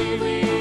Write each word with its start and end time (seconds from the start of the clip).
Spirit. 0.00 0.59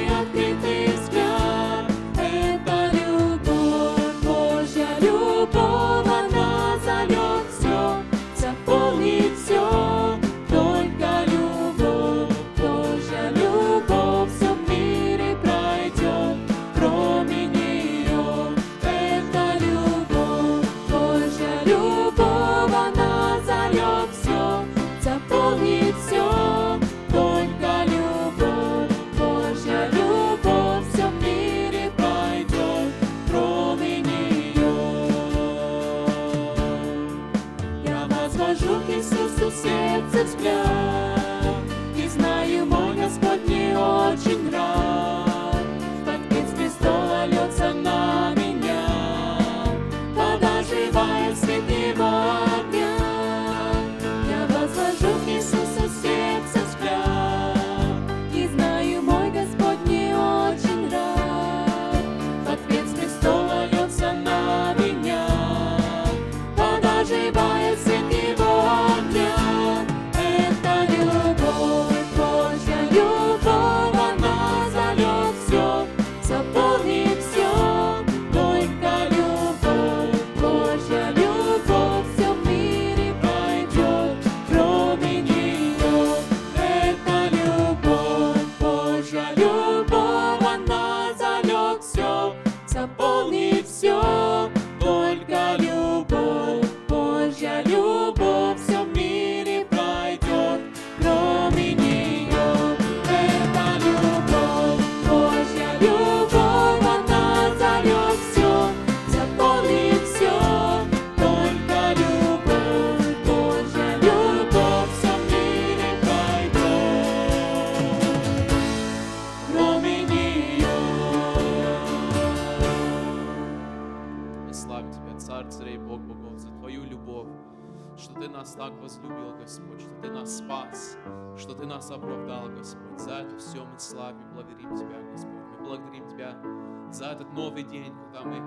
новый 137.40 137.64
день, 137.64 137.94
когда 137.96 138.24
мы, 138.24 138.42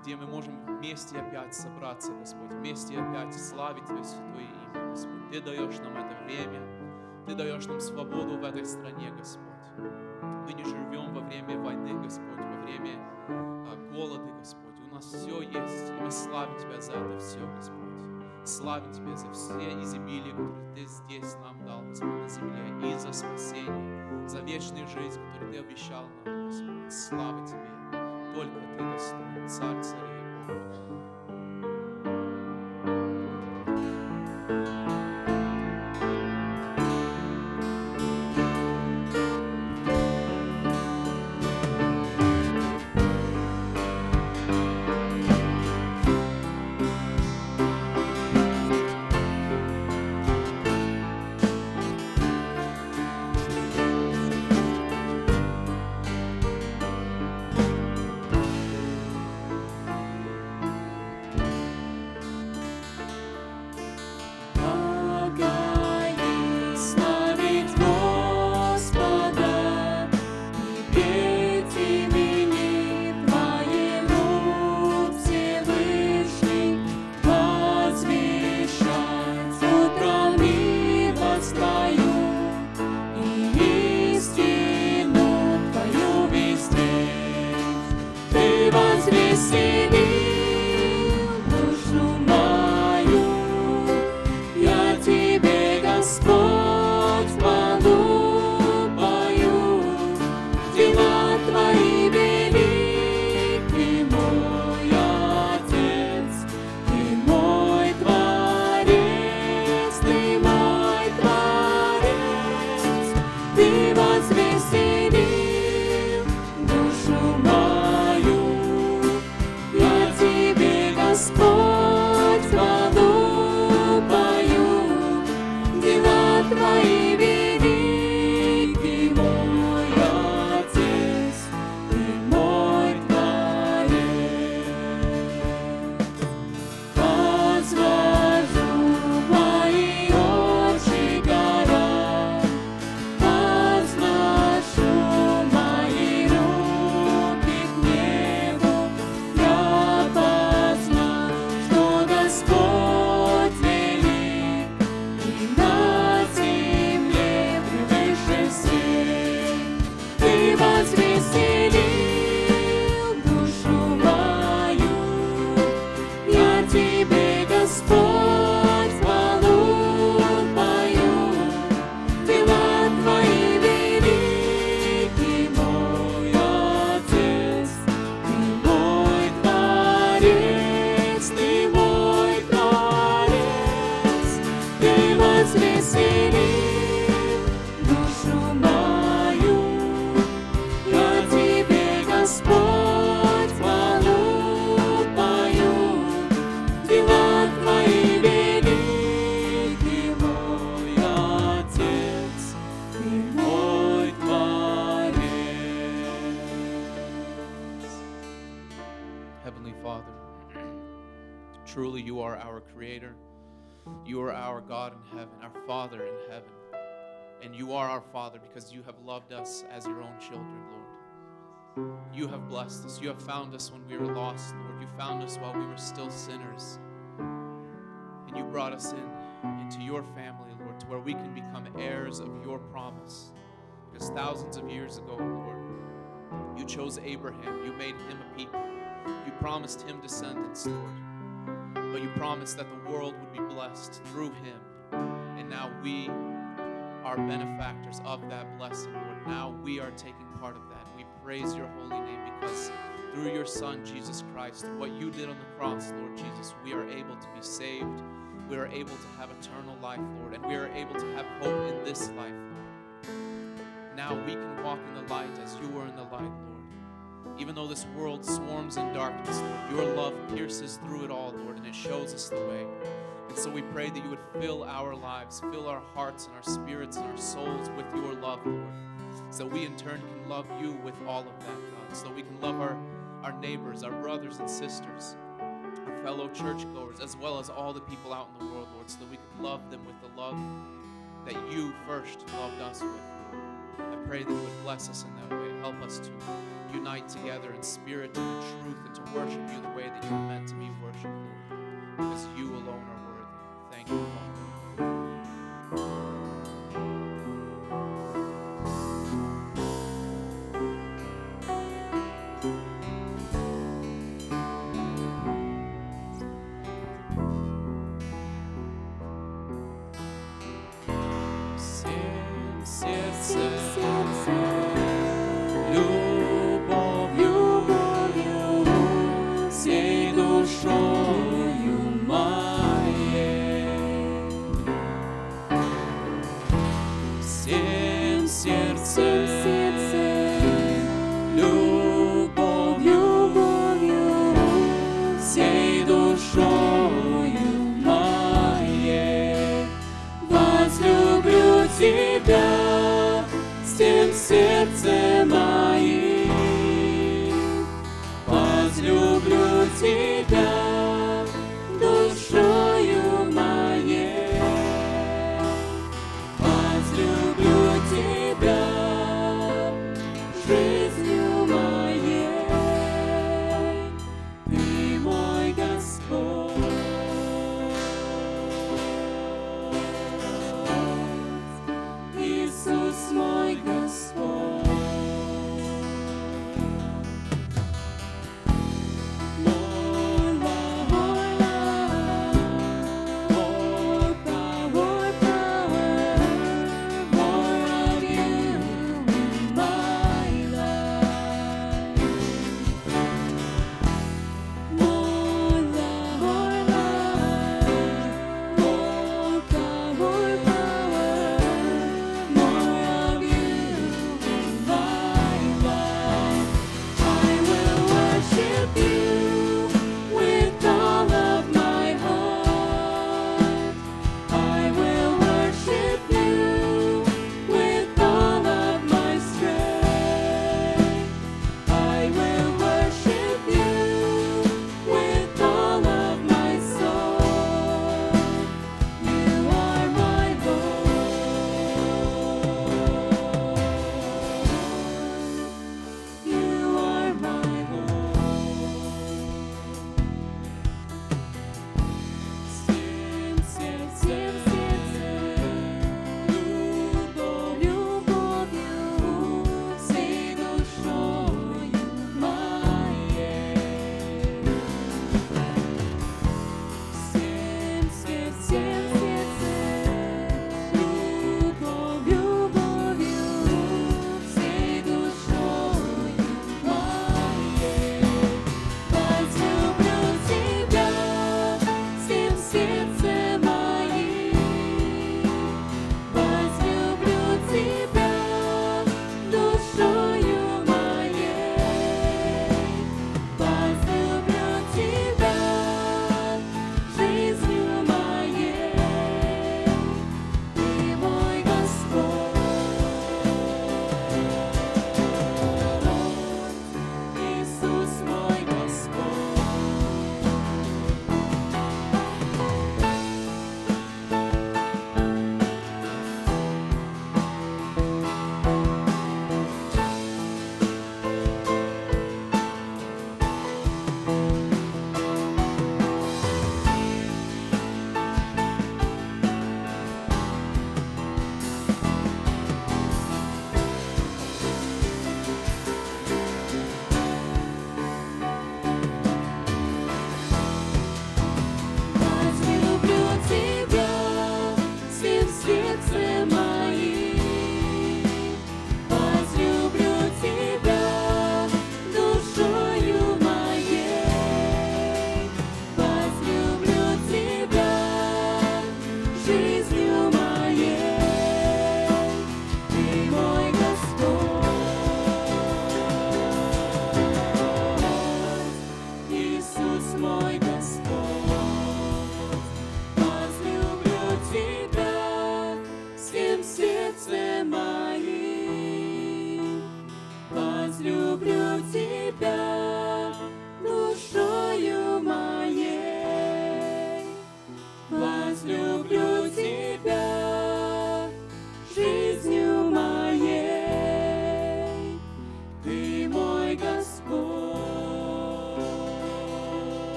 где 0.00 0.16
мы 0.16 0.26
можем 0.26 0.66
вместе 0.66 1.18
опять 1.18 1.54
собраться, 1.54 2.12
Господь, 2.12 2.50
вместе 2.50 2.98
опять 2.98 3.32
славить 3.34 3.84
Твое 3.84 4.02
святое 4.02 4.42
имя, 4.42 4.90
Господь. 4.90 5.30
Ты 5.30 5.40
даешь 5.40 5.78
нам 5.78 5.96
это 5.96 6.24
время, 6.24 6.60
Ты 7.26 7.34
даешь 7.34 7.66
нам 7.66 7.80
свободу 7.80 8.36
в 8.38 8.44
этой 8.44 8.64
стране, 8.64 9.12
Господь. 9.16 9.46
Мы 9.78 10.52
не 10.54 10.64
живем 10.64 11.14
во 11.14 11.20
время 11.20 11.56
войны, 11.60 12.02
Господь, 12.02 12.36
во 12.36 12.62
время 12.64 12.98
а, 13.28 13.76
голода, 13.94 14.32
Господь. 14.38 14.74
У 14.90 14.94
нас 14.94 15.04
все 15.04 15.40
есть, 15.40 15.90
и 15.90 16.02
мы 16.02 16.10
славим 16.10 16.58
Тебя 16.58 16.80
за 16.80 16.92
это 16.94 17.18
все, 17.18 17.38
Господь. 17.54 17.78
Славим 18.44 18.92
Тебя 18.92 19.16
за 19.16 19.30
все 19.30 19.80
изобилия, 19.82 20.32
которые 20.32 20.74
Ты 20.74 20.86
здесь 20.86 21.36
нам 21.44 21.64
дал, 21.64 21.82
Господь, 21.82 22.10
на 22.10 22.28
земле, 22.28 22.92
и 22.92 22.98
за 22.98 23.12
спасение, 23.12 24.28
за 24.28 24.40
вечную 24.40 24.88
жизнь, 24.88 25.20
которую 25.32 25.52
Ты 25.52 25.58
обещал 25.60 26.06
нам, 26.24 26.46
Господь. 26.48 26.92
Слава 26.92 27.46
Тебе 27.46 27.71
только 28.34 28.60
Ты 28.76 28.84
достоин, 28.84 29.48
Царь 29.48 29.82
царей. 29.82 31.21
You 214.12 214.20
are 214.20 214.32
our 214.34 214.60
God 214.60 214.92
in 214.92 215.18
heaven, 215.18 215.32
our 215.42 215.66
Father 215.66 216.04
in 216.04 216.12
heaven. 216.28 216.50
And 217.42 217.56
you 217.56 217.72
are 217.72 217.88
our 217.88 218.02
Father 218.02 218.38
because 218.38 218.70
you 218.70 218.82
have 218.82 218.96
loved 219.06 219.32
us 219.32 219.64
as 219.70 219.86
your 219.86 220.02
own 220.02 220.12
children, 220.20 220.60
Lord. 221.76 221.94
You 222.12 222.28
have 222.28 222.46
blessed 222.46 222.84
us. 222.84 223.00
You 223.00 223.08
have 223.08 223.22
found 223.22 223.54
us 223.54 223.72
when 223.72 223.80
we 223.88 223.96
were 223.96 224.14
lost, 224.14 224.54
Lord. 224.54 224.82
You 224.82 224.86
found 224.98 225.22
us 225.22 225.38
while 225.38 225.54
we 225.54 225.64
were 225.64 225.78
still 225.78 226.10
sinners. 226.10 226.78
And 227.18 228.36
you 228.36 228.44
brought 228.44 228.74
us 228.74 228.92
in 228.92 229.10
into 229.62 229.80
your 229.80 230.02
family, 230.02 230.52
Lord, 230.60 230.78
to 230.80 230.86
where 230.88 231.00
we 231.00 231.14
can 231.14 231.32
become 231.32 231.66
heirs 231.78 232.18
of 232.18 232.28
your 232.44 232.58
promise. 232.58 233.32
Because 233.90 234.10
thousands 234.10 234.58
of 234.58 234.68
years 234.68 234.98
ago, 234.98 235.16
Lord, 235.16 236.58
you 236.58 236.66
chose 236.66 236.98
Abraham. 236.98 237.64
You 237.64 237.72
made 237.72 237.94
him 237.94 238.18
a 238.20 238.36
people. 238.36 238.60
You 239.24 239.32
promised 239.40 239.88
him 239.88 240.02
descendants, 240.02 240.66
Lord. 240.66 241.11
But 241.92 242.00
you 242.00 242.08
promised 242.16 242.56
that 242.56 242.66
the 242.70 242.90
world 242.90 243.14
would 243.20 243.32
be 243.32 243.54
blessed 243.54 244.00
through 244.06 244.32
him. 244.32 244.58
And 245.36 245.50
now 245.50 245.70
we 245.82 246.08
are 247.04 247.16
benefactors 247.16 248.00
of 248.06 248.26
that 248.30 248.58
blessing, 248.58 248.94
Lord. 248.94 249.26
Now 249.26 249.54
we 249.62 249.78
are 249.78 249.90
taking 249.90 250.26
part 250.40 250.56
of 250.56 250.62
that. 250.70 250.86
We 250.96 251.04
praise 251.22 251.54
your 251.54 251.66
holy 251.66 252.00
name 252.00 252.18
because 252.40 252.70
through 253.12 253.34
your 253.34 253.44
Son, 253.44 253.84
Jesus 253.84 254.24
Christ, 254.32 254.66
what 254.78 254.90
you 254.92 255.10
did 255.10 255.28
on 255.28 255.38
the 255.38 255.44
cross, 255.58 255.92
Lord 255.98 256.16
Jesus, 256.16 256.54
we 256.64 256.72
are 256.72 256.88
able 256.88 257.16
to 257.16 257.28
be 257.34 257.42
saved. 257.42 258.02
We 258.48 258.56
are 258.56 258.68
able 258.68 258.96
to 258.96 259.08
have 259.18 259.30
eternal 259.30 259.76
life, 259.82 260.00
Lord. 260.20 260.34
And 260.34 260.46
we 260.46 260.54
are 260.54 260.68
able 260.68 260.94
to 260.94 261.06
have 261.14 261.26
hope 261.42 261.72
in 261.72 261.84
this 261.84 262.08
life, 262.10 262.32
Lord. 262.32 263.16
Now 263.96 264.14
we 264.24 264.32
can 264.32 264.62
walk 264.62 264.78
in 264.88 264.94
the 264.94 265.12
light 265.12 265.38
as 265.44 265.58
you 265.60 265.68
were 265.68 265.86
in 265.86 265.94
the 265.94 266.04
light, 266.04 266.22
Lord. 266.22 267.38
Even 267.38 267.54
though 267.54 267.66
this 267.66 267.86
world 267.96 268.24
swarms 268.24 268.76
in 268.76 268.92
darkness, 268.92 269.38
Lord, 269.40 269.72
your 269.72 269.94
love 269.94 270.14
pierces 270.34 270.78
through 270.84 271.04
it 271.04 271.10
all, 271.10 271.31
and 271.62 271.72
it 271.72 271.76
shows 271.76 272.12
us 272.12 272.28
the 272.28 272.36
way. 272.36 272.66
And 273.28 273.38
so 273.38 273.48
we 273.48 273.62
pray 273.62 273.88
that 273.88 274.02
you 274.02 274.10
would 274.10 274.18
fill 274.40 274.64
our 274.64 274.96
lives, 274.96 275.40
fill 275.52 275.68
our 275.68 275.82
hearts 275.94 276.26
and 276.26 276.34
our 276.34 276.42
spirits 276.42 276.96
and 276.96 277.06
our 277.06 277.16
souls 277.16 277.70
with 277.76 277.86
your 277.94 278.14
love, 278.14 278.44
Lord, 278.44 278.66
so 279.30 279.46
we 279.46 279.64
in 279.64 279.76
turn 279.76 280.00
can 280.00 280.28
love 280.28 280.46
you 280.60 280.72
with 280.84 280.94
all 281.06 281.20
of 281.20 281.40
that, 281.40 281.46
God, 281.46 281.96
so 281.96 282.10
we 282.10 282.22
can 282.22 282.40
love 282.40 282.60
our, 282.60 282.76
our 283.22 283.32
neighbors, 283.40 283.84
our 283.84 283.92
brothers 283.92 284.38
and 284.38 284.50
sisters, 284.50 285.16
our 285.40 286.02
fellow 286.02 286.28
churchgoers, 286.28 286.98
as 287.00 287.16
well 287.16 287.38
as 287.38 287.48
all 287.48 287.72
the 287.72 287.80
people 287.80 288.12
out 288.12 288.28
in 288.32 288.46
the 288.46 288.52
world, 288.52 288.68
Lord, 288.74 288.90
so 288.90 288.98
that 288.98 289.10
we 289.10 289.16
can 289.16 289.42
love 289.42 289.70
them 289.70 289.86
with 289.86 290.00
the 290.00 290.20
love 290.20 290.36
that 291.24 291.36
you 291.52 291.72
first 291.86 292.26
loved 292.40 292.60
us 292.60 292.82
with. 292.82 293.00
I 293.78 293.96
pray 294.06 294.24
that 294.24 294.30
you 294.30 294.36
would 294.36 294.62
bless 294.64 294.88
us 294.88 295.04
in 295.04 295.14
that 295.14 295.40
way. 295.40 295.58
Help 295.60 295.80
us 295.80 296.00
to 296.00 296.10
unite 296.74 297.08
together 297.08 297.52
in 297.52 297.62
spirit 297.62 298.16
and 298.18 298.26
in 298.26 298.62
truth 298.62 298.78
and 298.84 298.94
to 298.94 299.02
worship 299.14 299.40
you 299.54 299.62
the 299.62 299.68
way 299.68 299.88
that 299.88 300.02
you're 300.02 300.12
meant 300.12 300.48
to 300.48 300.54
be 300.56 300.68
worshiped, 300.82 301.04
Lord. 301.04 301.41
Because 302.02 302.26
you 302.36 302.46
alone 302.56 302.91
Возлюблю 358.74 359.66
тебя 359.78 360.51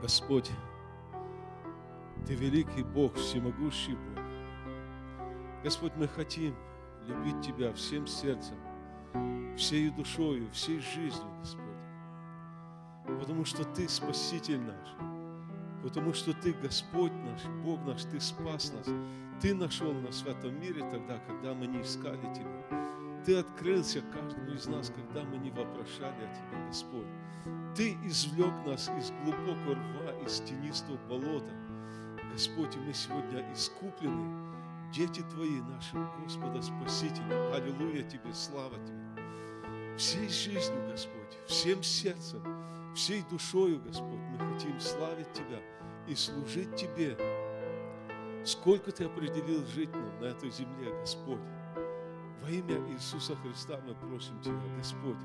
Господь, 0.00 0.50
Ты 2.26 2.34
великий 2.34 2.84
Бог, 2.84 3.14
всемогущий 3.16 3.94
Бог. 3.94 4.24
Господь, 5.64 5.92
мы 5.96 6.06
хотим 6.06 6.54
любить 7.06 7.40
Тебя 7.40 7.72
всем 7.72 8.06
сердцем, 8.06 8.56
всей 9.56 9.90
душою, 9.90 10.48
всей 10.52 10.78
жизнью, 10.78 11.28
Господь. 11.40 11.64
Потому 13.20 13.44
что 13.44 13.64
Ты 13.64 13.88
Спаситель 13.88 14.60
наш, 14.60 14.88
потому 15.82 16.12
что 16.12 16.32
Ты 16.32 16.52
Господь 16.52 17.12
наш, 17.12 17.44
Бог 17.64 17.84
наш, 17.84 18.04
Ты 18.04 18.20
спас 18.20 18.72
нас. 18.72 18.86
Ты 19.40 19.54
нашел 19.54 19.92
нас 19.94 20.22
в 20.22 20.26
этом 20.28 20.60
мире 20.60 20.80
тогда, 20.90 21.18
когда 21.26 21.54
мы 21.54 21.66
не 21.66 21.82
искали 21.82 22.22
Тебя. 22.34 22.77
Ты 23.28 23.36
открылся 23.36 24.00
каждому 24.10 24.52
из 24.54 24.66
нас, 24.68 24.90
когда 24.96 25.22
мы 25.22 25.36
не 25.36 25.50
вопрошали 25.50 26.24
о 26.24 26.34
Тебе, 26.34 26.66
Господь. 26.66 27.04
Ты 27.76 27.92
извлек 28.02 28.54
нас 28.64 28.88
из 28.98 29.10
глубокого 29.22 29.74
рва, 29.74 30.24
из 30.24 30.40
тенистого 30.40 30.96
болота. 31.10 31.52
Господь, 32.32 32.74
и 32.74 32.78
мы 32.78 32.94
сегодня 32.94 33.44
искуплены, 33.52 34.54
дети 34.94 35.20
Твои, 35.34 35.60
наши 35.60 35.94
Господа 36.24 36.62
Спасителя. 36.62 37.54
Аллилуйя 37.54 38.02
Тебе, 38.08 38.32
слава 38.32 38.76
Тебе. 38.76 39.94
Всей 39.98 40.30
жизнью, 40.30 40.88
Господь, 40.90 41.36
всем 41.46 41.82
сердцем, 41.82 42.42
всей 42.94 43.22
душою, 43.30 43.78
Господь, 43.82 44.20
мы 44.30 44.38
хотим 44.38 44.80
славить 44.80 45.30
Тебя 45.34 45.60
и 46.06 46.14
служить 46.14 46.74
Тебе. 46.76 47.14
Сколько 48.46 48.90
Ты 48.90 49.04
определил 49.04 49.66
жить 49.66 49.92
нам 49.92 50.18
на 50.18 50.24
этой 50.24 50.50
земле, 50.50 50.98
Господь. 51.00 51.42
Во 52.48 52.52
имя 52.52 52.78
Иисуса 52.88 53.36
Христа 53.36 53.78
мы 53.86 53.94
просим 53.94 54.40
Тебя, 54.40 54.74
Господь, 54.78 55.18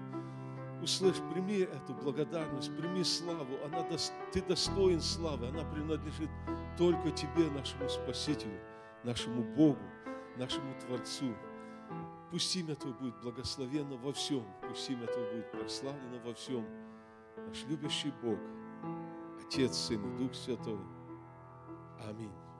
услышь, 0.82 1.16
прими 1.34 1.60
эту 1.60 1.94
благодарность, 1.94 2.76
прими 2.76 3.02
славу. 3.02 3.56
Она, 3.64 3.88
ты 4.34 4.42
достоин 4.42 5.00
славы, 5.00 5.48
она 5.48 5.64
принадлежит 5.72 6.30
только 6.78 7.12
Тебе, 7.12 7.50
нашему 7.52 7.88
Спасителю, 7.88 8.60
нашему 9.06 9.42
Богу, 9.56 9.80
нашему 10.36 10.78
Творцу. 10.82 11.34
Пусть 12.30 12.54
имя 12.58 12.76
Твое 12.76 12.94
будет 12.96 13.18
благословенно 13.22 13.96
во 13.96 14.12
всем, 14.12 14.44
пусть 14.68 14.90
имя 14.90 15.08
Твое 15.08 15.32
будет 15.32 15.52
прославлено 15.54 16.20
во 16.26 16.34
всем. 16.34 16.66
Наш 17.38 17.64
любящий 17.70 18.12
Бог, 18.22 18.40
Отец, 19.42 19.78
Сын 19.78 20.04
и 20.04 20.18
Дух 20.18 20.34
Святой. 20.34 20.82
Аминь. 22.06 22.43